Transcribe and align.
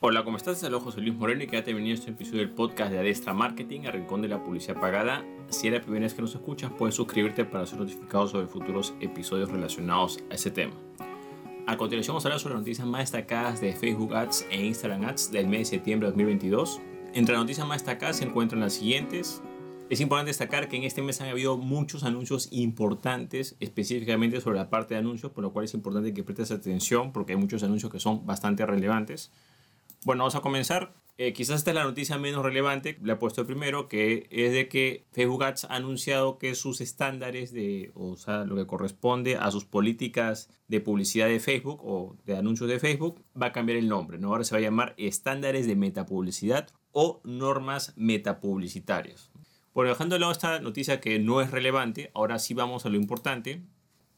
Hola, 0.00 0.22
¿cómo 0.22 0.36
estás? 0.36 0.60
Saludos, 0.60 0.84
José 0.84 1.00
Luis 1.00 1.16
Moreno 1.16 1.42
y 1.42 1.48
quédate 1.48 1.72
bienvenido 1.72 1.96
a 1.96 1.98
este 1.98 2.12
episodio 2.12 2.38
del 2.38 2.50
podcast 2.50 2.92
de 2.92 3.00
Adestra 3.00 3.32
Marketing, 3.32 3.80
el 3.80 3.94
rincón 3.94 4.22
de 4.22 4.28
la 4.28 4.44
publicidad 4.44 4.78
pagada. 4.78 5.24
Si 5.48 5.66
es 5.66 5.72
la 5.72 5.80
primera 5.80 6.04
vez 6.04 6.14
que 6.14 6.22
nos 6.22 6.36
escuchas, 6.36 6.70
puedes 6.70 6.94
suscribirte 6.94 7.44
para 7.44 7.66
ser 7.66 7.80
notificado 7.80 8.28
sobre 8.28 8.46
futuros 8.46 8.94
episodios 9.00 9.50
relacionados 9.50 10.20
a 10.30 10.34
ese 10.34 10.52
tema. 10.52 10.72
A 11.66 11.76
continuación 11.76 12.14
vamos 12.14 12.24
a 12.24 12.28
hablar 12.28 12.38
sobre 12.38 12.54
las 12.54 12.60
noticias 12.60 12.86
más 12.86 13.10
destacadas 13.10 13.60
de 13.60 13.72
Facebook 13.72 14.14
Ads 14.14 14.46
e 14.52 14.66
Instagram 14.66 15.04
Ads 15.04 15.32
del 15.32 15.48
mes 15.48 15.68
de 15.68 15.76
septiembre 15.78 16.06
de 16.06 16.12
2022. 16.12 16.80
Entre 17.14 17.34
las 17.34 17.42
noticias 17.42 17.66
más 17.66 17.78
destacadas 17.78 18.18
se 18.18 18.24
encuentran 18.24 18.60
las 18.60 18.74
siguientes. 18.74 19.42
Es 19.90 20.00
importante 20.00 20.28
destacar 20.28 20.68
que 20.68 20.76
en 20.76 20.84
este 20.84 21.02
mes 21.02 21.20
han 21.22 21.28
habido 21.30 21.56
muchos 21.56 22.04
anuncios 22.04 22.46
importantes, 22.52 23.56
específicamente 23.58 24.40
sobre 24.40 24.58
la 24.58 24.70
parte 24.70 24.94
de 24.94 25.00
anuncios, 25.00 25.32
por 25.32 25.42
lo 25.42 25.52
cual 25.52 25.64
es 25.64 25.74
importante 25.74 26.14
que 26.14 26.22
prestes 26.22 26.52
atención 26.52 27.12
porque 27.12 27.32
hay 27.32 27.38
muchos 27.38 27.64
anuncios 27.64 27.90
que 27.90 27.98
son 27.98 28.24
bastante 28.24 28.64
relevantes. 28.64 29.32
Bueno, 30.04 30.22
vamos 30.22 30.36
a 30.36 30.40
comenzar. 30.40 30.94
Eh, 31.20 31.32
quizás 31.32 31.56
esta 31.56 31.72
es 31.72 31.74
la 31.74 31.82
noticia 31.82 32.16
menos 32.16 32.44
relevante, 32.44 32.96
le 33.02 33.14
he 33.14 33.16
puesto 33.16 33.44
primero, 33.44 33.88
que 33.88 34.28
es 34.30 34.52
de 34.52 34.68
que 34.68 35.04
Facebook 35.10 35.42
Ads 35.42 35.64
ha 35.64 35.74
anunciado 35.74 36.38
que 36.38 36.54
sus 36.54 36.80
estándares 36.80 37.52
de, 37.52 37.90
o 37.94 38.16
sea, 38.16 38.44
lo 38.44 38.54
que 38.54 38.66
corresponde 38.68 39.34
a 39.34 39.50
sus 39.50 39.64
políticas 39.64 40.48
de 40.68 40.80
publicidad 40.80 41.26
de 41.26 41.40
Facebook 41.40 41.80
o 41.82 42.16
de 42.24 42.36
anuncios 42.36 42.70
de 42.70 42.78
Facebook, 42.78 43.24
va 43.40 43.46
a 43.46 43.52
cambiar 43.52 43.78
el 43.78 43.88
nombre, 43.88 44.18
¿no? 44.18 44.28
Ahora 44.28 44.44
se 44.44 44.54
va 44.54 44.58
a 44.58 44.62
llamar 44.62 44.94
estándares 44.96 45.66
de 45.66 45.74
metapublicidad 45.74 46.68
o 46.92 47.20
normas 47.24 47.94
metapublicitarias. 47.96 49.32
Bueno, 49.74 49.90
dejando 49.90 50.14
de 50.14 50.20
lado 50.20 50.30
esta 50.30 50.60
noticia 50.60 51.00
que 51.00 51.18
no 51.18 51.40
es 51.40 51.50
relevante, 51.50 52.12
ahora 52.14 52.38
sí 52.38 52.54
vamos 52.54 52.86
a 52.86 52.90
lo 52.90 52.96
importante. 52.96 53.64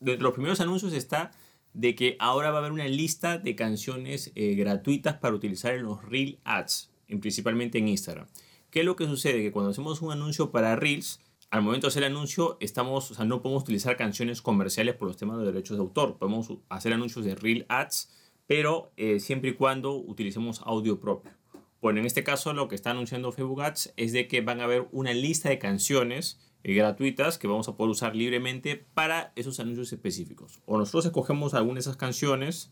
De 0.01 0.19
los 0.19 0.35
primeros 0.35 0.61
anuncios 0.61 0.93
está 0.93 1.31
de 1.75 1.95
que 1.95 2.17
ahora 2.19 2.51
va 2.51 2.57
a 2.57 2.61
haber 2.61 2.73
una 2.73 2.89
lista 2.89 3.39
de 3.39 3.55
canciones 3.55 4.33
eh, 4.35 4.55
gratuitas 4.55 5.17
para 5.17 5.35
utilizar 5.35 5.75
en 5.75 5.85
los 5.85 6.05
Reel 6.05 6.39
Ads, 6.45 6.91
principalmente 7.21 7.79
en 7.79 7.89
Instagram. 7.89 8.27
¿Qué 8.71 8.81
es 8.81 8.87
lo 8.87 8.97
que 8.97 9.07
sucede? 9.07 9.43
Que 9.43 9.53
cuando 9.53 9.71
hacemos 9.71 10.01
un 10.03 10.13
anuncio 10.13 10.51
para 10.51 10.77
Reels, 10.77 11.21
al 11.51 11.63
momento 11.63 11.87
de 11.87 11.89
hacer 11.89 12.05
el 12.05 12.13
anuncio, 12.13 12.57
estamos, 12.61 13.11
o 13.11 13.15
sea, 13.15 13.25
no 13.25 13.43
podemos 13.43 13.65
utilizar 13.65 13.97
canciones 13.97 14.41
comerciales 14.41 14.95
por 14.95 15.09
los 15.09 15.17
temas 15.17 15.39
de 15.39 15.47
derechos 15.47 15.77
de 15.77 15.83
autor. 15.83 16.19
Podemos 16.19 16.53
hacer 16.69 16.93
anuncios 16.93 17.25
de 17.25 17.35
Reel 17.35 17.67
Ads, 17.69 18.11
pero 18.47 18.93
eh, 18.97 19.19
siempre 19.19 19.51
y 19.51 19.55
cuando 19.55 19.95
utilicemos 19.95 20.63
audio 20.65 21.01
propio. 21.01 21.33
Bueno, 21.81 21.99
en 21.99 22.07
este 22.07 22.23
caso 22.23 22.53
lo 22.53 22.69
que 22.69 22.75
está 22.75 22.91
anunciando 22.91 23.33
Facebook 23.33 23.63
Ads 23.63 23.95
es 23.97 24.13
de 24.13 24.29
que 24.29 24.43
van 24.43 24.61
a 24.61 24.65
haber 24.65 24.87
una 24.93 25.13
lista 25.13 25.49
de 25.49 25.59
canciones 25.59 26.39
eh, 26.63 26.75
gratuitas 26.75 27.39
que 27.39 27.47
vamos 27.47 27.69
a 27.69 27.77
poder 27.77 27.91
usar 27.91 28.15
libremente 28.15 28.77
para 28.95 29.33
esos 29.37 29.61
anuncios 29.61 29.93
específicos. 29.93 30.61
O 30.67 30.79
nosotros 30.79 31.07
escogemos 31.07 31.55
alguna 31.55 31.75
de 31.75 31.81
esas 31.81 31.97
canciones 31.97 32.71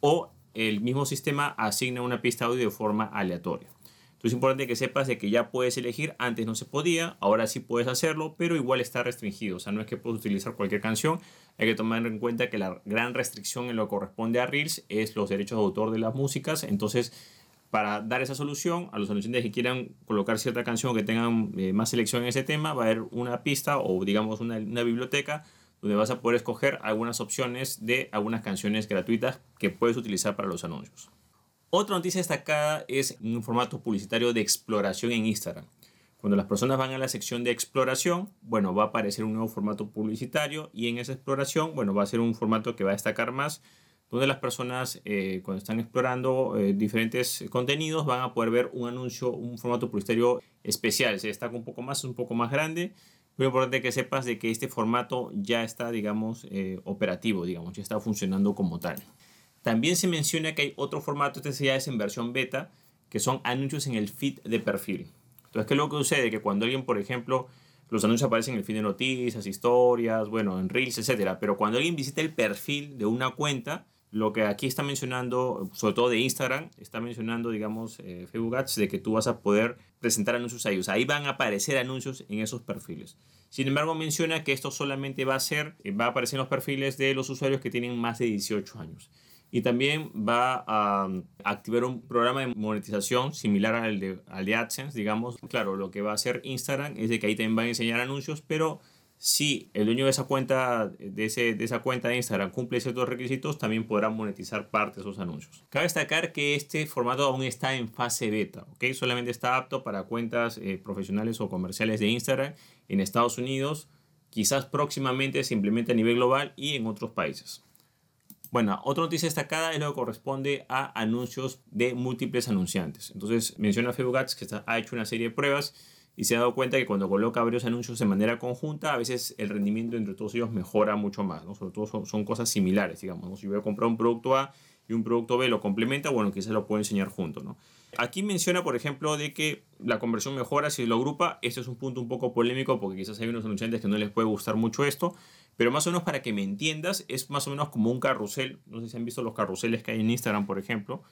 o 0.00 0.30
el 0.54 0.80
mismo 0.80 1.04
sistema 1.04 1.48
asigna 1.58 2.02
una 2.02 2.22
pista 2.22 2.44
audio 2.46 2.64
de 2.64 2.70
forma 2.70 3.04
aleatoria. 3.04 3.68
Entonces 4.24 4.32
es 4.32 4.34
importante 4.34 4.66
que 4.66 4.76
sepas 4.76 5.06
de 5.06 5.18
que 5.18 5.28
ya 5.28 5.50
puedes 5.50 5.76
elegir, 5.76 6.14
antes 6.18 6.46
no 6.46 6.54
se 6.54 6.64
podía, 6.64 7.18
ahora 7.20 7.46
sí 7.46 7.60
puedes 7.60 7.88
hacerlo, 7.88 8.36
pero 8.38 8.56
igual 8.56 8.80
está 8.80 9.02
restringido, 9.02 9.56
o 9.56 9.60
sea, 9.60 9.70
no 9.70 9.82
es 9.82 9.86
que 9.86 9.98
puedes 9.98 10.20
utilizar 10.20 10.54
cualquier 10.54 10.80
canción, 10.80 11.20
hay 11.58 11.66
que 11.66 11.74
tomar 11.74 12.06
en 12.06 12.18
cuenta 12.18 12.48
que 12.48 12.56
la 12.56 12.80
gran 12.86 13.12
restricción 13.12 13.66
en 13.66 13.76
lo 13.76 13.84
que 13.84 13.90
corresponde 13.90 14.40
a 14.40 14.46
Reels 14.46 14.86
es 14.88 15.14
los 15.14 15.28
derechos 15.28 15.58
de 15.58 15.64
autor 15.64 15.90
de 15.90 15.98
las 15.98 16.14
músicas, 16.14 16.64
entonces 16.64 17.12
para 17.74 18.00
dar 18.02 18.22
esa 18.22 18.36
solución 18.36 18.88
a 18.92 19.00
los 19.00 19.10
anunciantes 19.10 19.42
que 19.42 19.50
quieran 19.50 19.96
colocar 20.04 20.38
cierta 20.38 20.62
canción 20.62 20.94
que 20.94 21.02
tengan 21.02 21.50
eh, 21.56 21.72
más 21.72 21.88
selección 21.88 22.22
en 22.22 22.28
ese 22.28 22.44
tema, 22.44 22.72
va 22.72 22.84
a 22.84 22.86
haber 22.86 23.02
una 23.10 23.42
pista 23.42 23.80
o 23.80 24.04
digamos 24.04 24.40
una, 24.40 24.58
una, 24.58 24.84
biblioteca 24.84 25.42
donde 25.82 25.96
vas 25.96 26.08
a 26.10 26.20
poder 26.20 26.36
escoger 26.36 26.78
algunas 26.82 27.20
opciones 27.20 27.84
de 27.84 28.10
algunas 28.12 28.42
canciones 28.42 28.86
gratuitas 28.86 29.40
que 29.58 29.70
puedes 29.70 29.96
utilizar 29.96 30.36
para 30.36 30.46
los 30.46 30.62
anuncios. 30.62 31.10
Otra 31.68 31.96
noticia 31.96 32.20
destacada 32.20 32.84
es 32.86 33.18
un 33.20 33.42
formato 33.42 33.82
publicitario 33.82 34.32
de 34.32 34.40
exploración 34.40 35.10
en 35.10 35.26
Instagram. 35.26 35.64
Cuando 36.18 36.36
las 36.36 36.46
personas 36.46 36.78
van 36.78 36.92
a 36.92 36.98
la 36.98 37.08
sección 37.08 37.42
de 37.42 37.50
exploración, 37.50 38.30
bueno, 38.42 38.72
va 38.72 38.84
a 38.84 38.86
aparecer 38.86 39.24
un 39.24 39.32
nuevo 39.32 39.48
formato 39.48 39.90
publicitario 39.90 40.70
y 40.72 40.86
en 40.86 40.98
esa 40.98 41.14
exploración, 41.14 41.74
bueno, 41.74 41.92
va 41.92 42.04
a 42.04 42.06
ser 42.06 42.20
un 42.20 42.36
formato 42.36 42.76
que 42.76 42.84
va 42.84 42.90
a 42.90 42.94
destacar 42.94 43.32
más 43.32 43.62
donde 44.14 44.28
las 44.28 44.38
personas 44.38 45.00
eh, 45.04 45.40
cuando 45.44 45.58
están 45.58 45.80
explorando 45.80 46.56
eh, 46.56 46.72
diferentes 46.72 47.44
contenidos 47.50 48.06
van 48.06 48.20
a 48.20 48.32
poder 48.32 48.50
ver 48.50 48.70
un 48.72 48.88
anuncio, 48.88 49.32
un 49.32 49.58
formato 49.58 49.90
publicitario 49.90 50.40
especial. 50.62 51.18
Se 51.18 51.26
destaca 51.26 51.56
un 51.56 51.64
poco 51.64 51.82
más, 51.82 52.04
un 52.04 52.14
poco 52.14 52.32
más 52.34 52.52
grande. 52.52 52.92
Pero 53.34 53.48
importante 53.48 53.82
que 53.82 53.90
sepas 53.90 54.24
de 54.24 54.38
que 54.38 54.52
este 54.52 54.68
formato 54.68 55.32
ya 55.34 55.64
está, 55.64 55.90
digamos, 55.90 56.46
eh, 56.52 56.78
operativo, 56.84 57.44
digamos, 57.44 57.72
ya 57.72 57.82
está 57.82 57.98
funcionando 57.98 58.54
como 58.54 58.78
tal. 58.78 59.02
También 59.62 59.96
se 59.96 60.06
menciona 60.06 60.54
que 60.54 60.62
hay 60.62 60.72
otro 60.76 61.00
formato, 61.00 61.40
este 61.44 61.64
ya 61.64 61.74
es 61.74 61.88
en 61.88 61.98
versión 61.98 62.32
beta, 62.32 62.70
que 63.08 63.18
son 63.18 63.40
anuncios 63.42 63.88
en 63.88 63.96
el 63.96 64.08
feed 64.08 64.42
de 64.44 64.60
perfil. 64.60 65.08
Entonces, 65.46 65.66
¿qué 65.66 65.74
es 65.74 65.78
lo 65.78 65.88
que 65.88 65.96
sucede? 65.96 66.30
Que 66.30 66.40
cuando 66.40 66.66
alguien, 66.66 66.84
por 66.84 66.98
ejemplo, 66.98 67.48
los 67.88 68.04
anuncios 68.04 68.28
aparecen 68.28 68.54
en 68.54 68.58
el 68.58 68.64
feed 68.64 68.76
de 68.76 68.82
noticias, 68.82 69.44
historias, 69.44 70.28
bueno, 70.28 70.60
en 70.60 70.68
Reels, 70.68 70.98
etcétera. 70.98 71.40
Pero 71.40 71.56
cuando 71.56 71.78
alguien 71.78 71.96
visita 71.96 72.20
el 72.20 72.32
perfil 72.32 72.96
de 72.96 73.06
una 73.06 73.30
cuenta, 73.30 73.88
lo 74.14 74.32
que 74.32 74.44
aquí 74.44 74.68
está 74.68 74.84
mencionando, 74.84 75.68
sobre 75.72 75.92
todo 75.94 76.08
de 76.08 76.18
Instagram, 76.20 76.70
está 76.78 77.00
mencionando, 77.00 77.50
digamos, 77.50 77.98
eh, 77.98 78.28
Facebook 78.30 78.54
Ads, 78.54 78.76
de 78.76 78.86
que 78.86 79.00
tú 79.00 79.14
vas 79.14 79.26
a 79.26 79.40
poder 79.40 79.76
presentar 79.98 80.36
anuncios. 80.36 80.64
O 80.64 80.82
sea, 80.84 80.94
ahí 80.94 81.04
van 81.04 81.26
a 81.26 81.30
aparecer 81.30 81.78
anuncios 81.78 82.24
en 82.28 82.38
esos 82.38 82.62
perfiles. 82.62 83.18
Sin 83.48 83.66
embargo, 83.66 83.96
menciona 83.96 84.44
que 84.44 84.52
esto 84.52 84.70
solamente 84.70 85.24
va 85.24 85.34
a 85.34 85.40
ser, 85.40 85.74
eh, 85.82 85.90
va 85.90 86.04
a 86.04 86.08
aparecer 86.10 86.36
en 86.36 86.42
los 86.42 86.48
perfiles 86.48 86.96
de 86.96 87.12
los 87.12 87.28
usuarios 87.28 87.60
que 87.60 87.70
tienen 87.70 87.98
más 87.98 88.20
de 88.20 88.26
18 88.26 88.78
años. 88.78 89.10
Y 89.50 89.62
también 89.62 90.12
va 90.14 90.62
a 90.68 91.08
mm, 91.08 91.24
activar 91.42 91.82
un 91.82 92.00
programa 92.00 92.42
de 92.42 92.54
monetización 92.54 93.34
similar 93.34 93.74
al 93.74 93.98
de, 93.98 94.20
al 94.28 94.44
de 94.44 94.54
AdSense, 94.54 94.96
digamos. 94.96 95.38
Claro, 95.48 95.74
lo 95.74 95.90
que 95.90 96.02
va 96.02 96.12
a 96.12 96.14
hacer 96.14 96.40
Instagram 96.44 96.94
es 96.98 97.08
de 97.08 97.18
que 97.18 97.26
ahí 97.26 97.34
también 97.34 97.56
van 97.56 97.66
a 97.66 97.68
enseñar 97.70 97.98
anuncios, 97.98 98.42
pero 98.42 98.78
si 99.26 99.70
el 99.72 99.86
dueño 99.86 100.04
de 100.04 100.10
esa 100.10 100.24
cuenta 100.24 100.86
de, 100.98 101.24
ese, 101.24 101.54
de 101.54 101.64
esa 101.64 101.78
cuenta 101.78 102.08
de 102.08 102.16
Instagram 102.16 102.50
cumple 102.50 102.78
ciertos 102.78 103.08
requisitos, 103.08 103.56
también 103.56 103.86
podrá 103.86 104.10
monetizar 104.10 104.68
parte 104.68 104.96
de 104.96 105.00
esos 105.00 105.18
anuncios. 105.18 105.64
Cabe 105.70 105.84
destacar 105.84 106.34
que 106.34 106.54
este 106.54 106.84
formato 106.84 107.24
aún 107.24 107.42
está 107.42 107.74
en 107.74 107.88
fase 107.88 108.30
beta, 108.30 108.66
¿ok? 108.74 108.92
Solamente 108.92 109.30
está 109.30 109.56
apto 109.56 109.82
para 109.82 110.02
cuentas 110.02 110.58
eh, 110.58 110.76
profesionales 110.76 111.40
o 111.40 111.48
comerciales 111.48 112.00
de 112.00 112.08
Instagram 112.08 112.52
en 112.88 113.00
Estados 113.00 113.38
Unidos. 113.38 113.88
Quizás 114.28 114.66
próximamente 114.66 115.42
se 115.42 115.54
implemente 115.54 115.92
a 115.92 115.94
nivel 115.94 116.16
global 116.16 116.52
y 116.54 116.76
en 116.76 116.86
otros 116.86 117.12
países. 117.12 117.64
Bueno, 118.50 118.78
otra 118.84 119.04
noticia 119.04 119.26
destacada 119.26 119.72
es 119.72 119.80
lo 119.80 119.88
que 119.88 119.94
corresponde 119.94 120.66
a 120.68 121.00
anuncios 121.00 121.62
de 121.70 121.94
múltiples 121.94 122.50
anunciantes. 122.50 123.10
Entonces 123.14 123.58
menciona 123.58 123.94
Facebook 123.94 124.18
Ads 124.18 124.34
que 124.34 124.46
ha 124.66 124.78
hecho 124.78 124.94
una 124.94 125.06
serie 125.06 125.30
de 125.30 125.34
pruebas 125.34 125.74
y 126.16 126.24
se 126.24 126.36
ha 126.36 126.38
dado 126.38 126.54
cuenta 126.54 126.76
que 126.76 126.86
cuando 126.86 127.08
coloca 127.08 127.42
varios 127.42 127.64
anuncios 127.64 127.98
de 127.98 128.04
manera 128.04 128.38
conjunta, 128.38 128.94
a 128.94 128.96
veces 128.96 129.34
el 129.38 129.48
rendimiento 129.48 129.96
entre 129.96 130.14
todos 130.14 130.34
ellos 130.34 130.50
mejora 130.50 130.96
mucho 130.96 131.24
más, 131.24 131.44
¿no? 131.44 131.54
Sobre 131.54 131.72
todo 131.72 132.06
son, 132.06 132.24
cosas 132.24 132.48
similares, 132.48 133.00
digamos, 133.00 133.40
Si 133.40 133.46
voy 133.46 133.58
a 133.58 133.62
comprar 133.62 133.88
un 133.88 133.96
producto 133.96 134.36
A 134.36 134.52
y 134.88 134.92
un 134.92 135.02
producto 135.02 135.38
B 135.38 135.48
lo 135.48 135.60
complementa, 135.60 136.10
bueno, 136.10 136.30
quizás 136.30 136.52
lo 136.52 136.66
puedo 136.66 136.78
enseñar 136.78 137.08
juntos, 137.08 137.42
¿no? 137.42 137.56
Aquí 137.96 138.22
menciona, 138.22 138.64
por 138.64 138.76
ejemplo, 138.76 139.16
de 139.16 139.32
que 139.32 139.64
la 139.78 139.98
conversión 139.98 140.34
mejora 140.34 140.68
si 140.70 140.84
lo 140.84 140.96
agrupa. 140.96 141.38
Este 141.42 141.60
es 141.60 141.68
un 141.68 141.76
punto 141.76 142.00
un 142.00 142.08
poco 142.08 142.32
polémico 142.32 142.80
porque 142.80 142.96
quizás 142.96 143.20
hay 143.20 143.28
unos 143.28 143.44
anunciantes 143.44 143.80
que 143.80 143.86
no 143.86 143.96
les 143.96 144.10
puede 144.10 144.26
gustar 144.26 144.56
mucho 144.56 144.84
esto, 144.84 145.14
pero 145.56 145.70
más 145.70 145.86
o 145.86 145.90
menos 145.90 146.02
para 146.02 146.20
que 146.20 146.32
me 146.32 146.42
entiendas, 146.42 147.04
es 147.06 147.30
más 147.30 147.46
o 147.46 147.50
menos 147.50 147.68
como 147.68 147.92
un 147.92 148.00
carrusel. 148.00 148.58
No 148.66 148.80
sé 148.80 148.88
si 148.88 148.96
han 148.96 149.04
visto 149.04 149.22
los 149.22 149.34
carruseles 149.34 149.84
que 149.84 149.92
hay 149.92 150.00
en 150.00 150.10
Instagram, 150.10 150.46
por 150.46 150.58
ejemplo 150.58 151.04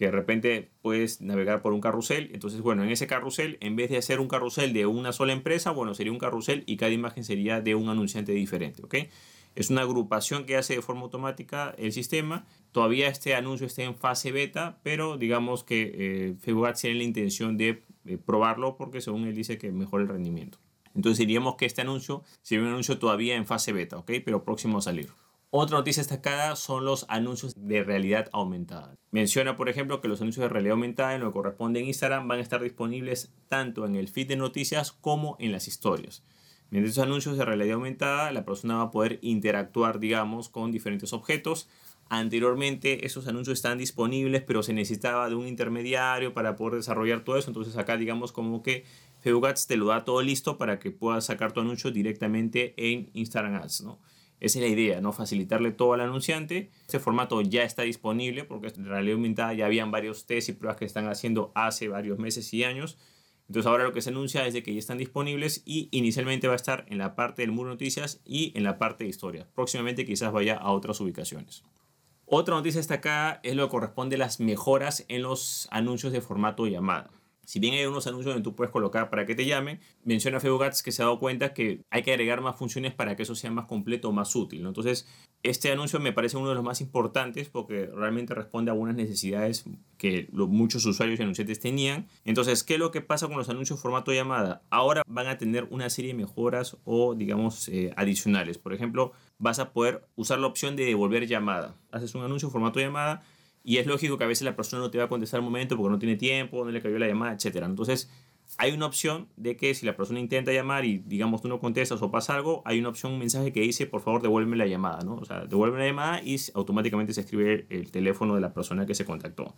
que 0.00 0.06
de 0.06 0.12
repente 0.12 0.70
puedes 0.80 1.20
navegar 1.20 1.60
por 1.60 1.74
un 1.74 1.82
carrusel. 1.82 2.30
Entonces, 2.32 2.62
bueno, 2.62 2.82
en 2.82 2.88
ese 2.88 3.06
carrusel, 3.06 3.58
en 3.60 3.76
vez 3.76 3.90
de 3.90 3.98
hacer 3.98 4.18
un 4.18 4.28
carrusel 4.28 4.72
de 4.72 4.86
una 4.86 5.12
sola 5.12 5.34
empresa, 5.34 5.72
bueno, 5.72 5.92
sería 5.92 6.10
un 6.10 6.18
carrusel 6.18 6.62
y 6.64 6.78
cada 6.78 6.90
imagen 6.90 7.22
sería 7.22 7.60
de 7.60 7.74
un 7.74 7.90
anunciante 7.90 8.32
diferente, 8.32 8.82
¿ok? 8.82 8.94
Es 9.56 9.68
una 9.68 9.82
agrupación 9.82 10.46
que 10.46 10.56
hace 10.56 10.76
de 10.76 10.80
forma 10.80 11.02
automática 11.02 11.74
el 11.76 11.92
sistema. 11.92 12.46
Todavía 12.72 13.08
este 13.08 13.34
anuncio 13.34 13.66
está 13.66 13.82
en 13.82 13.94
fase 13.94 14.32
beta, 14.32 14.78
pero 14.82 15.18
digamos 15.18 15.64
que 15.64 15.92
eh, 15.94 16.34
Facebook 16.40 16.72
tiene 16.80 16.96
la 16.96 17.04
intención 17.04 17.58
de 17.58 17.82
eh, 18.06 18.16
probarlo 18.16 18.76
porque 18.76 19.02
según 19.02 19.26
él 19.26 19.34
dice 19.34 19.58
que 19.58 19.70
mejora 19.70 20.04
el 20.04 20.08
rendimiento. 20.08 20.56
Entonces 20.94 21.18
diríamos 21.18 21.56
que 21.56 21.66
este 21.66 21.82
anuncio 21.82 22.24
sería 22.40 22.64
un 22.64 22.70
anuncio 22.70 22.98
todavía 22.98 23.36
en 23.36 23.44
fase 23.44 23.74
beta, 23.74 23.98
¿ok? 23.98 24.12
Pero 24.24 24.44
próximo 24.44 24.78
a 24.78 24.80
salir. 24.80 25.10
Otra 25.52 25.78
noticia 25.78 26.00
destacada 26.00 26.54
son 26.54 26.84
los 26.84 27.06
anuncios 27.08 27.54
de 27.56 27.82
realidad 27.82 28.28
aumentada. 28.32 28.94
Menciona, 29.10 29.56
por 29.56 29.68
ejemplo, 29.68 30.00
que 30.00 30.06
los 30.06 30.20
anuncios 30.20 30.44
de 30.44 30.48
realidad 30.48 30.74
aumentada 30.74 31.16
en 31.16 31.22
lo 31.22 31.26
que 31.26 31.32
corresponde 31.32 31.80
en 31.80 31.86
Instagram 31.86 32.28
van 32.28 32.38
a 32.38 32.42
estar 32.42 32.62
disponibles 32.62 33.32
tanto 33.48 33.84
en 33.84 33.96
el 33.96 34.06
feed 34.06 34.28
de 34.28 34.36
noticias 34.36 34.92
como 34.92 35.34
en 35.40 35.50
las 35.50 35.66
historias. 35.66 36.22
Mediante 36.70 36.92
esos 36.92 37.02
anuncios 37.02 37.36
de 37.36 37.44
realidad 37.44 37.74
aumentada, 37.74 38.30
la 38.30 38.44
persona 38.44 38.76
va 38.76 38.82
a 38.82 38.90
poder 38.92 39.18
interactuar, 39.22 39.98
digamos, 39.98 40.48
con 40.50 40.70
diferentes 40.70 41.12
objetos. 41.12 41.68
Anteriormente 42.08 43.04
esos 43.04 43.26
anuncios 43.26 43.58
están 43.58 43.76
disponibles, 43.76 44.42
pero 44.42 44.62
se 44.62 44.72
necesitaba 44.72 45.28
de 45.28 45.34
un 45.34 45.48
intermediario 45.48 46.32
para 46.32 46.54
poder 46.54 46.76
desarrollar 46.76 47.24
todo 47.24 47.36
eso. 47.36 47.50
Entonces 47.50 47.76
acá, 47.76 47.96
digamos, 47.96 48.30
como 48.30 48.62
que 48.62 48.84
Facebook 49.18 49.52
te 49.66 49.76
lo 49.76 49.86
da 49.86 50.04
todo 50.04 50.22
listo 50.22 50.58
para 50.58 50.78
que 50.78 50.92
puedas 50.92 51.26
sacar 51.26 51.50
tu 51.50 51.58
anuncio 51.58 51.90
directamente 51.90 52.72
en 52.76 53.10
Instagram 53.14 53.56
Ads, 53.56 53.80
¿no? 53.80 53.98
Esa 54.40 54.58
es 54.58 54.64
la 54.64 54.70
idea, 54.70 55.00
¿no? 55.00 55.12
Facilitarle 55.12 55.70
todo 55.70 55.92
al 55.92 56.00
anunciante. 56.00 56.70
Este 56.80 56.98
formato 56.98 57.42
ya 57.42 57.62
está 57.62 57.82
disponible 57.82 58.44
porque 58.44 58.68
en 58.68 58.86
realidad 58.86 59.14
aumentada 59.14 59.52
ya 59.52 59.66
habían 59.66 59.90
varios 59.90 60.26
test 60.26 60.48
y 60.48 60.52
pruebas 60.52 60.78
que 60.78 60.86
están 60.86 61.06
haciendo 61.08 61.52
hace 61.54 61.88
varios 61.88 62.18
meses 62.18 62.52
y 62.54 62.64
años. 62.64 62.98
Entonces 63.48 63.66
ahora 63.66 63.84
lo 63.84 63.92
que 63.92 64.00
se 64.00 64.10
anuncia 64.10 64.46
es 64.46 64.54
de 64.54 64.62
que 64.62 64.72
ya 64.72 64.78
están 64.78 64.96
disponibles 64.96 65.62
y 65.66 65.88
inicialmente 65.92 66.46
va 66.46 66.54
a 66.54 66.56
estar 66.56 66.86
en 66.88 66.98
la 66.98 67.14
parte 67.16 67.42
del 67.42 67.52
muro 67.52 67.68
de 67.68 67.74
noticias 67.74 68.22
y 68.24 68.52
en 68.56 68.64
la 68.64 68.78
parte 68.78 69.04
de 69.04 69.10
historia. 69.10 69.46
Próximamente 69.54 70.06
quizás 70.06 70.32
vaya 70.32 70.56
a 70.56 70.70
otras 70.70 71.00
ubicaciones. 71.00 71.64
Otra 72.24 72.54
noticia 72.54 72.78
destacada 72.78 73.40
es 73.42 73.56
lo 73.56 73.66
que 73.66 73.72
corresponde 73.72 74.14
a 74.14 74.20
las 74.20 74.38
mejoras 74.38 75.04
en 75.08 75.22
los 75.22 75.68
anuncios 75.72 76.12
de 76.12 76.20
formato 76.20 76.66
llamada. 76.66 77.10
Si 77.50 77.58
bien 77.58 77.74
hay 77.74 77.84
unos 77.84 78.06
anuncios 78.06 78.32
donde 78.32 78.48
tú 78.48 78.54
puedes 78.54 78.70
colocar 78.70 79.10
para 79.10 79.26
que 79.26 79.34
te 79.34 79.44
llamen, 79.44 79.80
menciona 80.04 80.38
Facebook 80.38 80.62
Ads 80.62 80.84
que 80.84 80.92
se 80.92 81.02
ha 81.02 81.06
dado 81.06 81.18
cuenta 81.18 81.52
que 81.52 81.82
hay 81.90 82.04
que 82.04 82.12
agregar 82.12 82.42
más 82.42 82.56
funciones 82.56 82.94
para 82.94 83.16
que 83.16 83.24
eso 83.24 83.34
sea 83.34 83.50
más 83.50 83.66
completo 83.66 84.08
o 84.08 84.12
más 84.12 84.36
útil. 84.36 84.64
Entonces, 84.64 85.08
este 85.42 85.72
anuncio 85.72 85.98
me 85.98 86.12
parece 86.12 86.36
uno 86.36 86.50
de 86.50 86.54
los 86.54 86.62
más 86.62 86.80
importantes 86.80 87.48
porque 87.48 87.86
realmente 87.92 88.36
responde 88.36 88.70
a 88.70 88.74
algunas 88.74 88.94
necesidades 88.94 89.64
que 89.98 90.28
muchos 90.32 90.86
usuarios 90.86 91.18
y 91.18 91.24
anunciantes 91.24 91.58
tenían. 91.58 92.06
Entonces, 92.24 92.62
¿qué 92.62 92.74
es 92.74 92.78
lo 92.78 92.92
que 92.92 93.00
pasa 93.00 93.26
con 93.26 93.36
los 93.36 93.48
anuncios 93.48 93.80
formato 93.80 94.12
llamada? 94.12 94.62
Ahora 94.70 95.02
van 95.08 95.26
a 95.26 95.36
tener 95.36 95.66
una 95.70 95.90
serie 95.90 96.12
de 96.12 96.18
mejoras 96.18 96.76
o, 96.84 97.16
digamos, 97.16 97.68
eh, 97.68 97.92
adicionales. 97.96 98.58
Por 98.58 98.74
ejemplo, 98.74 99.10
vas 99.38 99.58
a 99.58 99.72
poder 99.72 100.06
usar 100.14 100.38
la 100.38 100.46
opción 100.46 100.76
de 100.76 100.84
devolver 100.84 101.26
llamada. 101.26 101.74
Haces 101.90 102.14
un 102.14 102.22
anuncio 102.22 102.48
formato 102.48 102.78
llamada 102.78 103.24
y 103.70 103.78
es 103.78 103.86
lógico 103.86 104.18
que 104.18 104.24
a 104.24 104.26
veces 104.26 104.44
la 104.44 104.56
persona 104.56 104.82
no 104.82 104.90
te 104.90 104.98
va 104.98 105.04
a 105.04 105.08
contestar 105.08 105.38
al 105.38 105.44
momento 105.44 105.76
porque 105.76 105.92
no 105.92 106.00
tiene 106.00 106.16
tiempo, 106.16 106.64
no 106.64 106.72
le 106.72 106.82
cayó 106.82 106.98
la 106.98 107.06
llamada, 107.06 107.34
etc. 107.34 107.58
Entonces, 107.62 108.10
hay 108.58 108.72
una 108.72 108.86
opción 108.86 109.28
de 109.36 109.56
que 109.56 109.76
si 109.76 109.86
la 109.86 109.96
persona 109.96 110.18
intenta 110.18 110.52
llamar 110.52 110.84
y 110.84 110.98
digamos 110.98 111.40
tú 111.40 111.46
no 111.46 111.60
contestas 111.60 112.02
o 112.02 112.10
pasa 112.10 112.34
algo, 112.34 112.62
hay 112.64 112.80
una 112.80 112.88
opción, 112.88 113.12
un 113.12 113.20
mensaje 113.20 113.52
que 113.52 113.60
dice, 113.60 113.86
por 113.86 114.00
favor, 114.00 114.22
devuélveme 114.22 114.56
la 114.56 114.66
llamada, 114.66 115.04
¿no? 115.04 115.14
O 115.14 115.24
sea, 115.24 115.44
devuélveme 115.44 115.84
la 115.84 115.86
llamada 115.86 116.20
y 116.20 116.36
automáticamente 116.54 117.14
se 117.14 117.20
escribe 117.20 117.66
el 117.70 117.92
teléfono 117.92 118.34
de 118.34 118.40
la 118.40 118.52
persona 118.52 118.86
que 118.86 118.96
se 118.96 119.04
contactó. 119.04 119.54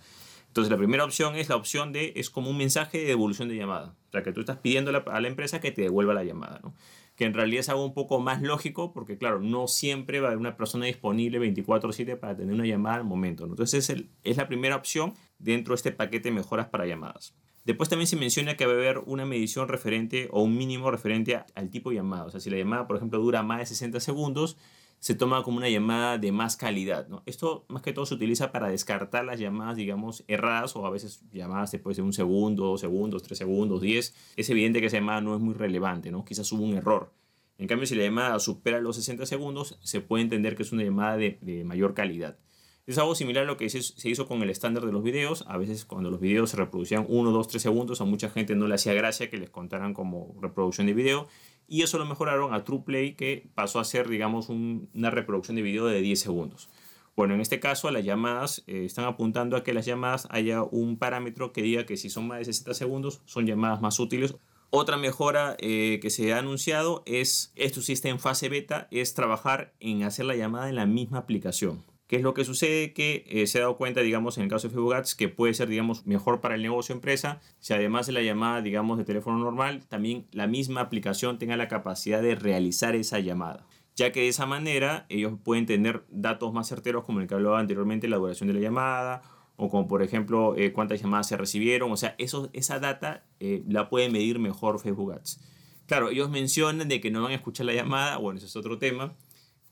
Entonces, 0.49 0.71
la 0.71 0.77
primera 0.77 1.07
opción 1.07 1.35
es 1.35 1.49
la 1.49 1.57
opción 1.57 1.95
de, 1.95 2.13
es 2.15 2.29
como 2.29 2.51
un 2.51 2.59
mensaje 2.59 2.99
de 2.99 3.07
devolución 3.07 3.49
de 3.49 3.57
llamada. 3.57 3.95
O 4.09 4.13
sea, 4.13 4.23
que 4.23 4.33
tú 4.33 4.41
estás 4.41 4.59
pidiendo 4.59 4.91
a 4.91 5.21
la 5.23 5.29
empresa 5.29 5.59
que 5.59 5.73
te 5.73 5.81
devuelva 5.81 6.13
la 6.13 6.23
llamada, 6.23 6.61
¿no? 6.63 6.75
Que 7.23 7.27
en 7.27 7.35
realidad 7.35 7.61
es 7.61 7.69
algo 7.69 7.85
un 7.85 7.95
poco 7.95 8.19
más 8.19 8.43
lógico, 8.43 8.93
porque 8.93 9.17
claro, 9.17 9.39
no 9.39 9.69
siempre 9.69 10.19
va 10.19 10.27
a 10.27 10.31
haber 10.31 10.41
una 10.41 10.57
persona 10.57 10.87
disponible 10.87 11.39
24/7 11.39 12.17
para 12.19 12.37
tener 12.37 12.53
una 12.53 12.67
llamada 12.67 12.97
al 12.97 13.05
momento. 13.05 13.45
Entonces 13.45 13.89
es, 13.89 14.05
es 14.25 14.37
la 14.37 14.49
primera 14.49 14.75
opción 14.75 15.15
dentro 15.39 15.73
de 15.73 15.77
este 15.77 15.93
paquete 15.93 16.31
de 16.31 16.35
mejoras 16.35 16.67
para 16.67 16.85
llamadas. 16.85 17.37
Después 17.65 17.89
también 17.89 18.09
se 18.09 18.17
menciona 18.17 18.57
que 18.57 18.67
va 18.67 18.73
a 18.73 18.75
haber 18.75 18.99
una 19.07 19.25
medición 19.25 19.69
referente 19.69 20.29
o 20.33 20.43
un 20.43 20.59
mínimo 20.59 20.91
referente 20.91 21.39
al 21.55 21.71
tipo 21.71 21.91
de 21.91 21.97
llamada. 21.97 22.25
O 22.25 22.31
sea, 22.31 22.41
si 22.41 22.51
la 22.51 22.57
llamada, 22.57 22.89
por 22.89 22.97
ejemplo, 22.97 23.21
dura 23.21 23.45
más 23.45 23.61
de 23.61 23.67
60 23.67 24.01
segundos, 24.01 24.57
se 25.03 25.17
toma 25.17 25.43
como 25.43 25.57
una 25.57 25.69
llamada 25.69 26.17
de 26.17 26.31
más 26.31 26.57
calidad. 26.57 27.09
¿no? 27.09 27.25
Esto 27.27 27.65
más 27.67 27.83
que 27.83 27.93
todo 27.93 28.07
se 28.07 28.15
utiliza 28.15 28.53
para 28.53 28.69
descartar 28.69 29.25
las 29.25 29.41
llamadas, 29.41 29.77
digamos, 29.77 30.23
erradas 30.29 30.77
o 30.77 30.87
a 30.87 30.91
veces 30.91 31.25
llamadas 31.33 31.73
después 31.73 31.97
de 31.97 32.05
un 32.05 32.13
segundo, 32.13 32.67
dos 32.67 32.83
segundos, 32.83 33.25
tres 33.25 33.39
segundos, 33.39 33.81
diez. 33.81 34.15
Es 34.37 34.49
evidente 34.49 34.79
que 34.79 34.87
esa 34.87 34.99
llamada 34.99 35.21
no 35.21 35.35
es 35.35 35.41
muy 35.41 35.55
relevante, 35.55 36.13
¿no? 36.13 36.25
quizás 36.25 36.53
hubo 36.53 36.63
un 36.63 36.75
error. 36.75 37.13
En 37.59 37.67
cambio, 37.67 37.85
si 37.89 37.97
la 37.97 38.05
llamada 38.05 38.39
supera 38.39 38.81
los 38.81 38.95
60 38.95 39.27
segundos, 39.27 39.77
se 39.83 40.01
puede 40.01 40.23
entender 40.23 40.55
que 40.55 40.63
es 40.63 40.71
una 40.71 40.85
llamada 40.85 41.17
de, 41.17 41.37
de 41.41 41.65
mayor 41.65 41.95
calidad. 41.95 42.39
Es 42.85 42.99
algo 42.99 43.15
similar 43.15 43.45
a 43.45 43.47
lo 43.47 43.57
que 43.57 43.71
se 43.71 44.09
hizo 44.09 44.27
con 44.27 44.43
el 44.43 44.51
estándar 44.51 44.85
de 44.85 44.91
los 44.91 45.05
videos. 45.05 45.45
A 45.47 45.57
veces 45.57 45.85
cuando 45.85 46.11
los 46.11 46.19
videos 46.19 46.51
se 46.51 46.57
reproducían 46.57 47.07
1, 47.09 47.31
2, 47.31 47.49
3 47.49 47.63
segundos, 47.63 48.01
a 48.01 48.05
mucha 48.05 48.29
gente 48.29 48.57
no 48.57 48.67
le 48.67 48.75
hacía 48.75 48.93
gracia 48.93 49.31
que 49.31 49.37
les 49.37 49.51
contaran 49.51 49.95
como 49.95 50.35
reproducción 50.41 50.89
de 50.89 50.95
video 50.95 51.29
y 51.69 51.83
eso 51.83 51.97
lo 51.99 52.07
mejoraron 52.07 52.53
a 52.53 52.65
TruePlay 52.65 53.15
que 53.15 53.49
pasó 53.55 53.79
a 53.79 53.85
ser, 53.85 54.09
digamos, 54.09 54.49
una 54.49 55.11
reproducción 55.11 55.55
de 55.55 55.63
video 55.63 55.87
de 55.87 56.01
10 56.01 56.21
segundos. 56.21 56.69
Bueno, 57.15 57.35
en 57.35 57.41
este 57.41 57.61
caso 57.61 57.89
las 57.93 58.05
llamadas 58.05 58.65
eh, 58.67 58.85
están 58.85 59.05
apuntando 59.05 59.57
a 59.57 59.63
que 59.63 59.75
las 59.75 59.87
llamadas 59.87 60.27
haya 60.31 60.65
un 60.65 60.99
parámetro 60.99 61.53
que 61.53 61.63
diga 61.63 61.87
que 61.87 61.97
si 61.97 62.11
son 62.11 62.27
más 62.27 62.39
de 62.39 62.47
60 62.47 62.75
segundos 62.75 63.23
son 63.27 63.47
llamadas 63.47 63.81
más 63.81 64.01
útiles. 64.01 64.35
Otra 64.71 64.97
mejora 64.97 65.57
eh, 65.61 66.01
que 66.03 66.11
se 66.11 66.33
ha 66.33 66.39
anunciado 66.39 67.05
es, 67.07 67.53
esto 67.55 67.81
sí 67.81 67.93
está 67.93 68.09
en 68.09 68.19
fase 68.19 68.49
beta, 68.49 68.89
es 68.91 69.15
trabajar 69.15 69.73
en 69.79 70.03
hacer 70.03 70.25
la 70.25 70.35
llamada 70.35 70.69
en 70.69 70.75
la 70.75 70.87
misma 70.87 71.19
aplicación. 71.19 71.92
¿Qué 72.13 72.17
es 72.17 72.23
lo 72.23 72.35
que 72.35 72.45
sucede? 72.45 72.93
Que 72.93 73.25
eh, 73.27 73.47
se 73.47 73.57
ha 73.57 73.63
dado 73.63 73.79
cuenta, 73.79 74.03
digamos, 74.03 74.37
en 74.37 74.45
el 74.45 74.51
caso 74.51 74.69
de 74.69 74.75
Facebook 74.75 74.93
Ads, 74.93 75.15
que 75.15 75.31
puede 75.31 75.55
ser, 75.55 75.69
digamos, 75.69 76.07
mejor 76.07 76.43
para 76.43 76.57
el 76.57 76.61
negocio 76.61 76.95
empresa 76.95 77.41
si 77.59 77.73
además 77.73 78.07
de 78.07 78.13
la 78.13 78.21
llamada, 78.21 78.61
digamos, 78.61 78.99
de 78.99 79.05
teléfono 79.05 79.39
normal, 79.39 79.87
también 79.89 80.27
la 80.31 80.47
misma 80.47 80.83
aplicación 80.83 81.39
tenga 81.39 81.57
la 81.57 81.69
capacidad 81.69 82.21
de 82.21 82.35
realizar 82.35 82.95
esa 82.97 83.19
llamada. 83.19 83.67
Ya 83.97 84.13
que 84.13 84.21
de 84.21 84.29
esa 84.29 84.45
manera 84.45 85.07
ellos 85.09 85.39
pueden 85.43 85.65
tener 85.65 86.05
datos 86.11 86.53
más 86.53 86.69
certeros, 86.69 87.05
como 87.05 87.21
el 87.21 87.29
que 87.29 87.33
hablaba 87.33 87.59
anteriormente, 87.59 88.07
la 88.09 88.19
duración 88.19 88.49
de 88.49 88.57
la 88.57 88.61
llamada, 88.61 89.23
o 89.57 89.71
como 89.71 89.89
por 89.89 90.03
ejemplo 90.03 90.55
eh, 90.59 90.75
cuántas 90.75 91.01
llamadas 91.01 91.29
se 91.29 91.39
recibieron. 91.39 91.91
O 91.91 91.97
sea, 91.97 92.15
eso, 92.19 92.51
esa 92.53 92.79
data 92.79 93.25
eh, 93.41 93.63
la 93.67 93.89
puede 93.89 94.11
medir 94.11 94.39
mejor 94.39 94.81
Facebook 94.81 95.15
Ads. 95.15 95.41
Claro, 95.87 96.11
ellos 96.11 96.29
mencionan 96.29 96.89
de 96.89 97.01
que 97.01 97.11
no 97.11 97.23
van 97.23 97.33
a 97.33 97.37
escuchar 97.37 97.65
la 97.65 97.73
llamada, 97.73 98.19
bueno, 98.19 98.37
ese 98.37 98.49
es 98.49 98.57
otro 98.57 98.77
tema 98.77 99.15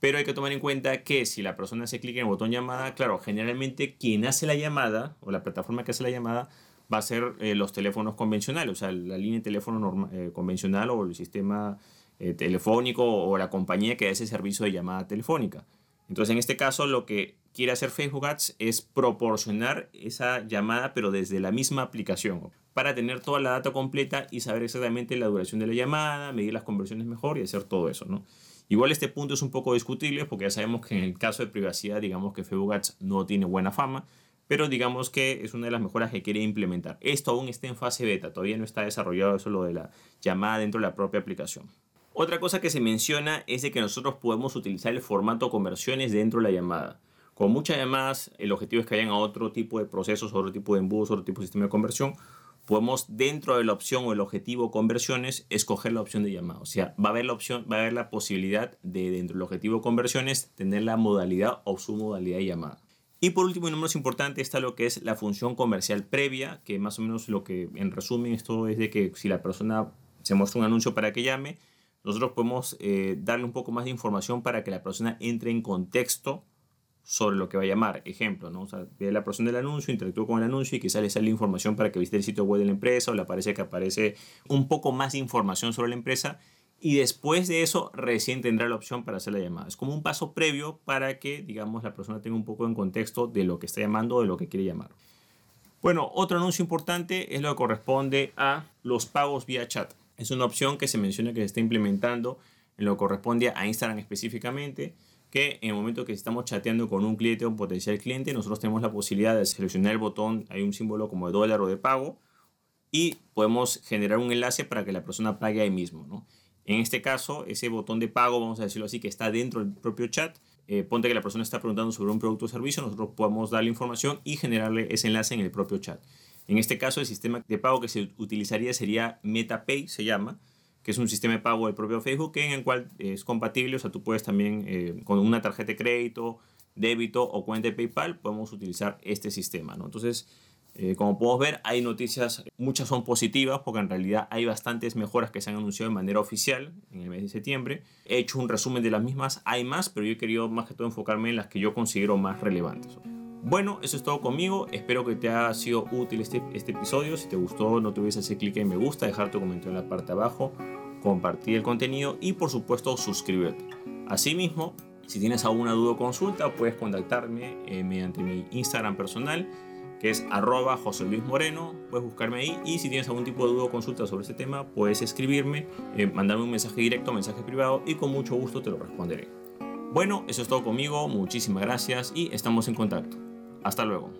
pero 0.00 0.18
hay 0.18 0.24
que 0.24 0.32
tomar 0.32 0.50
en 0.52 0.60
cuenta 0.60 1.02
que 1.04 1.26
si 1.26 1.42
la 1.42 1.56
persona 1.56 1.84
hace 1.84 2.00
clic 2.00 2.16
en 2.16 2.22
el 2.22 2.26
botón 2.26 2.50
llamada, 2.50 2.94
claro, 2.94 3.18
generalmente 3.18 3.96
quien 3.96 4.26
hace 4.26 4.46
la 4.46 4.54
llamada 4.54 5.16
o 5.20 5.30
la 5.30 5.42
plataforma 5.42 5.84
que 5.84 5.90
hace 5.90 6.02
la 6.02 6.10
llamada 6.10 6.48
va 6.92 6.98
a 6.98 7.02
ser 7.02 7.34
eh, 7.38 7.54
los 7.54 7.72
teléfonos 7.72 8.14
convencionales, 8.14 8.72
o 8.72 8.74
sea, 8.74 8.90
la 8.90 9.18
línea 9.18 9.38
de 9.38 9.44
teléfono 9.44 10.08
eh, 10.12 10.30
convencional 10.32 10.90
o 10.90 11.04
el 11.04 11.14
sistema 11.14 11.78
eh, 12.18 12.34
telefónico 12.34 13.04
o 13.04 13.38
la 13.38 13.50
compañía 13.50 13.96
que 13.96 14.08
hace 14.08 14.26
servicio 14.26 14.64
de 14.64 14.72
llamada 14.72 15.06
telefónica. 15.06 15.66
Entonces, 16.08 16.32
en 16.32 16.38
este 16.38 16.56
caso, 16.56 16.86
lo 16.86 17.06
que 17.06 17.36
quiere 17.54 17.70
hacer 17.72 17.90
Facebook 17.90 18.26
Ads 18.26 18.56
es 18.58 18.80
proporcionar 18.80 19.90
esa 19.92 20.46
llamada, 20.46 20.92
pero 20.92 21.12
desde 21.12 21.38
la 21.38 21.52
misma 21.52 21.82
aplicación, 21.82 22.50
para 22.74 22.94
tener 22.94 23.20
toda 23.20 23.38
la 23.38 23.50
data 23.50 23.72
completa 23.72 24.26
y 24.30 24.40
saber 24.40 24.64
exactamente 24.64 25.16
la 25.16 25.26
duración 25.26 25.60
de 25.60 25.68
la 25.68 25.74
llamada, 25.74 26.32
medir 26.32 26.52
las 26.52 26.64
conversiones 26.64 27.06
mejor 27.06 27.38
y 27.38 27.42
hacer 27.42 27.62
todo 27.64 27.88
eso, 27.88 28.06
¿no? 28.06 28.24
Igual 28.70 28.92
este 28.92 29.08
punto 29.08 29.34
es 29.34 29.42
un 29.42 29.50
poco 29.50 29.74
discutible 29.74 30.26
porque 30.26 30.44
ya 30.44 30.50
sabemos 30.50 30.86
que 30.86 30.96
en 30.96 31.02
el 31.02 31.18
caso 31.18 31.42
de 31.42 31.50
privacidad, 31.50 32.00
digamos 32.00 32.32
que 32.32 32.44
Facebook 32.44 32.72
Ads 32.72 32.98
no 33.00 33.26
tiene 33.26 33.44
buena 33.44 33.72
fama, 33.72 34.06
pero 34.46 34.68
digamos 34.68 35.10
que 35.10 35.40
es 35.42 35.54
una 35.54 35.66
de 35.66 35.72
las 35.72 35.80
mejoras 35.80 36.12
que 36.12 36.22
quiere 36.22 36.40
implementar. 36.40 36.96
Esto 37.00 37.32
aún 37.32 37.48
está 37.48 37.66
en 37.66 37.74
fase 37.74 38.04
beta, 38.04 38.32
todavía 38.32 38.56
no 38.56 38.62
está 38.62 38.82
desarrollado 38.82 39.34
eso 39.34 39.50
lo 39.50 39.64
de 39.64 39.74
la 39.74 39.90
llamada 40.20 40.58
dentro 40.58 40.80
de 40.80 40.86
la 40.86 40.94
propia 40.94 41.18
aplicación. 41.18 41.66
Otra 42.12 42.38
cosa 42.38 42.60
que 42.60 42.70
se 42.70 42.80
menciona 42.80 43.42
es 43.48 43.62
de 43.62 43.72
que 43.72 43.80
nosotros 43.80 44.14
podemos 44.22 44.54
utilizar 44.54 44.92
el 44.92 45.00
formato 45.00 45.50
conversiones 45.50 46.12
dentro 46.12 46.38
de 46.38 46.44
la 46.44 46.52
llamada. 46.52 47.00
Con 47.34 47.50
muchas 47.50 47.76
llamadas, 47.76 48.30
el 48.38 48.52
objetivo 48.52 48.82
es 48.82 48.86
que 48.86 48.94
vayan 48.94 49.10
a 49.10 49.16
otro 49.16 49.50
tipo 49.50 49.80
de 49.80 49.84
procesos, 49.86 50.32
otro 50.32 50.52
tipo 50.52 50.74
de 50.74 50.80
embudos, 50.80 51.10
otro 51.10 51.24
tipo 51.24 51.40
de 51.40 51.48
sistema 51.48 51.64
de 51.64 51.70
conversión, 51.70 52.14
podemos 52.70 53.16
dentro 53.16 53.58
de 53.58 53.64
la 53.64 53.72
opción 53.72 54.04
o 54.06 54.12
el 54.12 54.20
objetivo 54.20 54.70
conversiones 54.70 55.44
escoger 55.50 55.92
la 55.92 56.00
opción 56.00 56.22
de 56.22 56.30
llamada. 56.30 56.60
O 56.60 56.66
sea, 56.66 56.94
va 57.04 57.08
a 57.08 57.10
haber 57.10 57.24
la 57.24 57.32
opción, 57.32 57.66
va 57.70 57.78
a 57.78 57.80
haber 57.80 57.92
la 57.92 58.10
posibilidad 58.10 58.78
de 58.84 59.10
dentro 59.10 59.34
del 59.34 59.42
objetivo 59.42 59.80
conversiones 59.80 60.52
tener 60.54 60.84
la 60.84 60.96
modalidad 60.96 61.62
o 61.64 61.78
su 61.78 61.96
modalidad 61.96 62.38
de 62.38 62.46
llamada. 62.46 62.78
Y 63.18 63.30
por 63.30 63.44
último 63.44 63.66
y 63.66 63.72
no 63.72 63.76
menos 63.76 63.96
importante 63.96 64.40
está 64.40 64.60
lo 64.60 64.76
que 64.76 64.86
es 64.86 65.02
la 65.02 65.16
función 65.16 65.56
comercial 65.56 66.04
previa, 66.04 66.62
que 66.64 66.78
más 66.78 67.00
o 67.00 67.02
menos 67.02 67.28
lo 67.28 67.42
que 67.42 67.68
en 67.74 67.90
resumen 67.90 68.34
esto 68.34 68.68
es 68.68 68.78
de 68.78 68.88
que 68.88 69.10
si 69.16 69.28
la 69.28 69.42
persona 69.42 69.90
se 70.22 70.36
muestra 70.36 70.60
un 70.60 70.64
anuncio 70.64 70.94
para 70.94 71.12
que 71.12 71.24
llame, 71.24 71.58
nosotros 72.04 72.32
podemos 72.36 72.76
eh, 72.78 73.16
darle 73.20 73.46
un 73.46 73.52
poco 73.52 73.72
más 73.72 73.84
de 73.84 73.90
información 73.90 74.42
para 74.42 74.62
que 74.62 74.70
la 74.70 74.84
persona 74.84 75.16
entre 75.18 75.50
en 75.50 75.60
contexto 75.60 76.44
sobre 77.10 77.36
lo 77.36 77.48
que 77.48 77.56
va 77.56 77.64
a 77.64 77.66
llamar. 77.66 78.02
Ejemplo, 78.04 78.50
¿no? 78.50 78.62
O 78.62 78.66
sea, 78.68 78.86
ve 79.00 79.10
la 79.10 79.24
persona 79.24 79.48
del 79.50 79.56
anuncio, 79.56 79.92
interactúa 79.92 80.28
con 80.28 80.38
el 80.38 80.44
anuncio 80.44 80.78
y 80.78 80.80
quizá 80.80 81.00
le 81.00 81.10
sale 81.10 81.28
información 81.28 81.74
para 81.74 81.90
que 81.90 81.98
visite 81.98 82.18
el 82.18 82.22
sitio 82.22 82.44
web 82.44 82.60
de 82.60 82.66
la 82.66 82.70
empresa 82.70 83.10
o 83.10 83.14
le 83.14 83.22
aparece 83.22 83.52
que 83.52 83.62
aparece 83.62 84.14
un 84.46 84.68
poco 84.68 84.92
más 84.92 85.10
de 85.10 85.18
información 85.18 85.72
sobre 85.72 85.88
la 85.88 85.96
empresa 85.96 86.38
y 86.78 86.98
después 86.98 87.48
de 87.48 87.62
eso 87.62 87.90
recién 87.94 88.42
tendrá 88.42 88.68
la 88.68 88.76
opción 88.76 89.04
para 89.04 89.16
hacer 89.16 89.32
la 89.32 89.40
llamada. 89.40 89.66
Es 89.66 89.76
como 89.76 89.92
un 89.92 90.04
paso 90.04 90.34
previo 90.34 90.78
para 90.84 91.18
que, 91.18 91.42
digamos, 91.42 91.82
la 91.82 91.94
persona 91.94 92.22
tenga 92.22 92.36
un 92.36 92.44
poco 92.44 92.64
en 92.64 92.74
contexto 92.74 93.26
de 93.26 93.42
lo 93.42 93.58
que 93.58 93.66
está 93.66 93.80
llamando 93.80 94.14
o 94.14 94.20
de 94.20 94.28
lo 94.28 94.36
que 94.36 94.46
quiere 94.46 94.64
llamar. 94.64 94.90
Bueno, 95.82 96.12
otro 96.14 96.38
anuncio 96.38 96.62
importante 96.62 97.34
es 97.34 97.42
lo 97.42 97.48
que 97.50 97.56
corresponde 97.56 98.32
a 98.36 98.66
los 98.84 99.06
pagos 99.06 99.46
vía 99.46 99.66
chat. 99.66 99.94
Es 100.16 100.30
una 100.30 100.44
opción 100.44 100.78
que 100.78 100.86
se 100.86 100.96
menciona 100.96 101.32
que 101.32 101.40
se 101.40 101.46
está 101.46 101.58
implementando 101.58 102.38
en 102.78 102.84
lo 102.84 102.94
que 102.94 102.98
corresponde 102.98 103.50
a 103.50 103.66
Instagram 103.66 103.98
específicamente 103.98 104.94
que 105.30 105.58
en 105.62 105.70
el 105.70 105.74
momento 105.74 106.04
que 106.04 106.12
estamos 106.12 106.44
chateando 106.44 106.88
con 106.88 107.04
un 107.04 107.16
cliente 107.16 107.44
o 107.44 107.48
un 107.48 107.56
potencial 107.56 107.98
cliente, 107.98 108.32
nosotros 108.32 108.58
tenemos 108.58 108.82
la 108.82 108.92
posibilidad 108.92 109.36
de 109.36 109.46
seleccionar 109.46 109.92
el 109.92 109.98
botón, 109.98 110.46
hay 110.48 110.62
un 110.62 110.72
símbolo 110.72 111.08
como 111.08 111.26
de 111.26 111.32
dólar 111.32 111.60
o 111.60 111.66
de 111.66 111.76
pago, 111.76 112.18
y 112.90 113.16
podemos 113.34 113.80
generar 113.84 114.18
un 114.18 114.32
enlace 114.32 114.64
para 114.64 114.84
que 114.84 114.92
la 114.92 115.04
persona 115.04 115.38
pague 115.38 115.60
ahí 115.60 115.70
mismo. 115.70 116.06
¿no? 116.08 116.26
En 116.64 116.80
este 116.80 117.00
caso, 117.00 117.44
ese 117.46 117.68
botón 117.68 118.00
de 118.00 118.08
pago, 118.08 118.40
vamos 118.40 118.60
a 118.60 118.64
decirlo 118.64 118.86
así, 118.86 118.98
que 118.98 119.08
está 119.08 119.30
dentro 119.30 119.60
del 119.60 119.72
propio 119.72 120.08
chat, 120.08 120.36
eh, 120.66 120.82
ponte 120.82 121.08
que 121.08 121.14
la 121.14 121.22
persona 121.22 121.42
está 121.42 121.60
preguntando 121.60 121.92
sobre 121.92 122.12
un 122.12 122.18
producto 122.18 122.44
o 122.44 122.48
servicio, 122.48 122.82
nosotros 122.82 123.10
podemos 123.16 123.50
darle 123.50 123.70
información 123.70 124.20
y 124.24 124.36
generarle 124.36 124.88
ese 124.90 125.08
enlace 125.08 125.34
en 125.34 125.40
el 125.40 125.50
propio 125.50 125.78
chat. 125.78 126.00
En 126.46 126.58
este 126.58 126.78
caso, 126.78 127.00
el 127.00 127.06
sistema 127.06 127.44
de 127.46 127.58
pago 127.58 127.80
que 127.80 127.88
se 127.88 128.10
utilizaría 128.18 128.74
sería 128.74 129.20
MetaPay, 129.22 129.88
se 129.88 130.04
llama, 130.04 130.40
que 130.82 130.90
es 130.90 130.98
un 130.98 131.08
sistema 131.08 131.34
de 131.34 131.40
pago 131.40 131.66
del 131.66 131.74
propio 131.74 132.00
Facebook 132.00 132.32
en 132.36 132.52
el 132.52 132.64
cual 132.64 132.88
es 132.98 133.24
compatible, 133.24 133.76
o 133.76 133.78
sea, 133.78 133.90
tú 133.90 134.02
puedes 134.02 134.22
también 134.22 134.64
eh, 134.66 135.00
con 135.04 135.18
una 135.18 135.42
tarjeta 135.42 135.68
de 135.68 135.76
crédito, 135.76 136.38
débito 136.74 137.22
o 137.22 137.44
cuenta 137.44 137.68
de 137.68 137.74
PayPal, 137.74 138.18
podemos 138.18 138.52
utilizar 138.52 138.98
este 139.02 139.30
sistema, 139.30 139.76
¿no? 139.76 139.86
Entonces, 139.86 140.28
eh, 140.74 140.94
como 140.94 141.18
podemos 141.18 141.40
ver, 141.40 141.60
hay 141.64 141.82
noticias, 141.82 142.44
muchas 142.56 142.88
son 142.88 143.04
positivas 143.04 143.60
porque 143.64 143.80
en 143.80 143.88
realidad 143.88 144.28
hay 144.30 144.44
bastantes 144.44 144.96
mejoras 144.96 145.30
que 145.30 145.40
se 145.40 145.50
han 145.50 145.56
anunciado 145.56 145.90
de 145.90 145.94
manera 145.94 146.20
oficial 146.20 146.72
en 146.92 147.02
el 147.02 147.10
mes 147.10 147.22
de 147.22 147.28
septiembre. 147.28 147.82
He 148.06 148.18
hecho 148.18 148.38
un 148.38 148.48
resumen 148.48 148.82
de 148.82 148.90
las 148.90 149.02
mismas, 149.02 149.42
hay 149.44 149.64
más, 149.64 149.88
pero 149.90 150.06
yo 150.06 150.12
he 150.12 150.18
querido 150.18 150.48
más 150.48 150.66
que 150.66 150.74
todo 150.74 150.86
enfocarme 150.86 151.30
en 151.30 151.36
las 151.36 151.48
que 151.48 151.60
yo 151.60 151.74
considero 151.74 152.16
más 152.16 152.40
relevantes. 152.40 152.98
Bueno, 153.42 153.78
eso 153.82 153.96
es 153.96 154.02
todo 154.02 154.20
conmigo. 154.20 154.66
Espero 154.70 155.04
que 155.04 155.16
te 155.16 155.28
haya 155.28 155.52
sido 155.54 155.86
útil 155.92 156.20
este, 156.20 156.42
este 156.52 156.72
episodio. 156.72 157.16
Si 157.16 157.28
te 157.28 157.36
gustó, 157.36 157.80
no 157.80 157.92
te 157.92 158.00
olvides 158.00 158.18
hacer 158.18 158.36
clic 158.36 158.56
en 158.58 158.68
me 158.68 158.76
gusta, 158.76 159.06
dejar 159.06 159.30
tu 159.30 159.40
comentario 159.40 159.70
en 159.70 159.82
la 159.82 159.88
parte 159.88 160.06
de 160.06 160.12
abajo, 160.12 160.52
compartir 161.02 161.56
el 161.56 161.62
contenido 161.62 162.18
y 162.20 162.34
por 162.34 162.50
supuesto 162.50 162.96
suscribirte. 162.96 163.64
Asimismo, 164.08 164.74
si 165.06 165.20
tienes 165.20 165.44
alguna 165.44 165.72
duda 165.72 165.92
o 165.92 165.96
consulta, 165.96 166.54
puedes 166.54 166.74
contactarme 166.74 167.56
eh, 167.66 167.82
mediante 167.82 168.22
mi 168.22 168.46
Instagram 168.50 168.96
personal 168.96 169.48
que 170.00 170.08
es 170.08 170.26
arroba 170.30 170.78
José 170.78 171.04
Luis 171.04 171.22
Moreno, 171.22 171.74
puedes 171.90 172.04
buscarme 172.04 172.38
ahí 172.38 172.58
y 172.64 172.78
si 172.78 172.88
tienes 172.88 173.06
algún 173.08 173.24
tipo 173.24 173.46
de 173.46 173.52
duda 173.52 173.64
o 173.64 173.70
consulta 173.70 174.06
sobre 174.06 174.22
este 174.22 174.32
tema, 174.32 174.66
puedes 174.66 175.02
escribirme, 175.02 175.66
eh, 175.94 176.06
mandarme 176.06 176.44
un 176.44 176.50
mensaje 176.50 176.80
directo, 176.80 177.12
mensaje 177.12 177.42
privado 177.42 177.82
y 177.86 177.96
con 177.96 178.10
mucho 178.10 178.34
gusto 178.34 178.62
te 178.62 178.70
lo 178.70 178.78
responderé. 178.78 179.28
Bueno, 179.92 180.24
eso 180.26 180.40
es 180.40 180.48
todo 180.48 180.64
conmigo, 180.64 181.06
muchísimas 181.06 181.62
gracias 181.64 182.12
y 182.14 182.30
estamos 182.32 182.66
en 182.68 182.74
contacto. 182.74 183.29
Hasta 183.62 183.84
luego. 183.84 184.10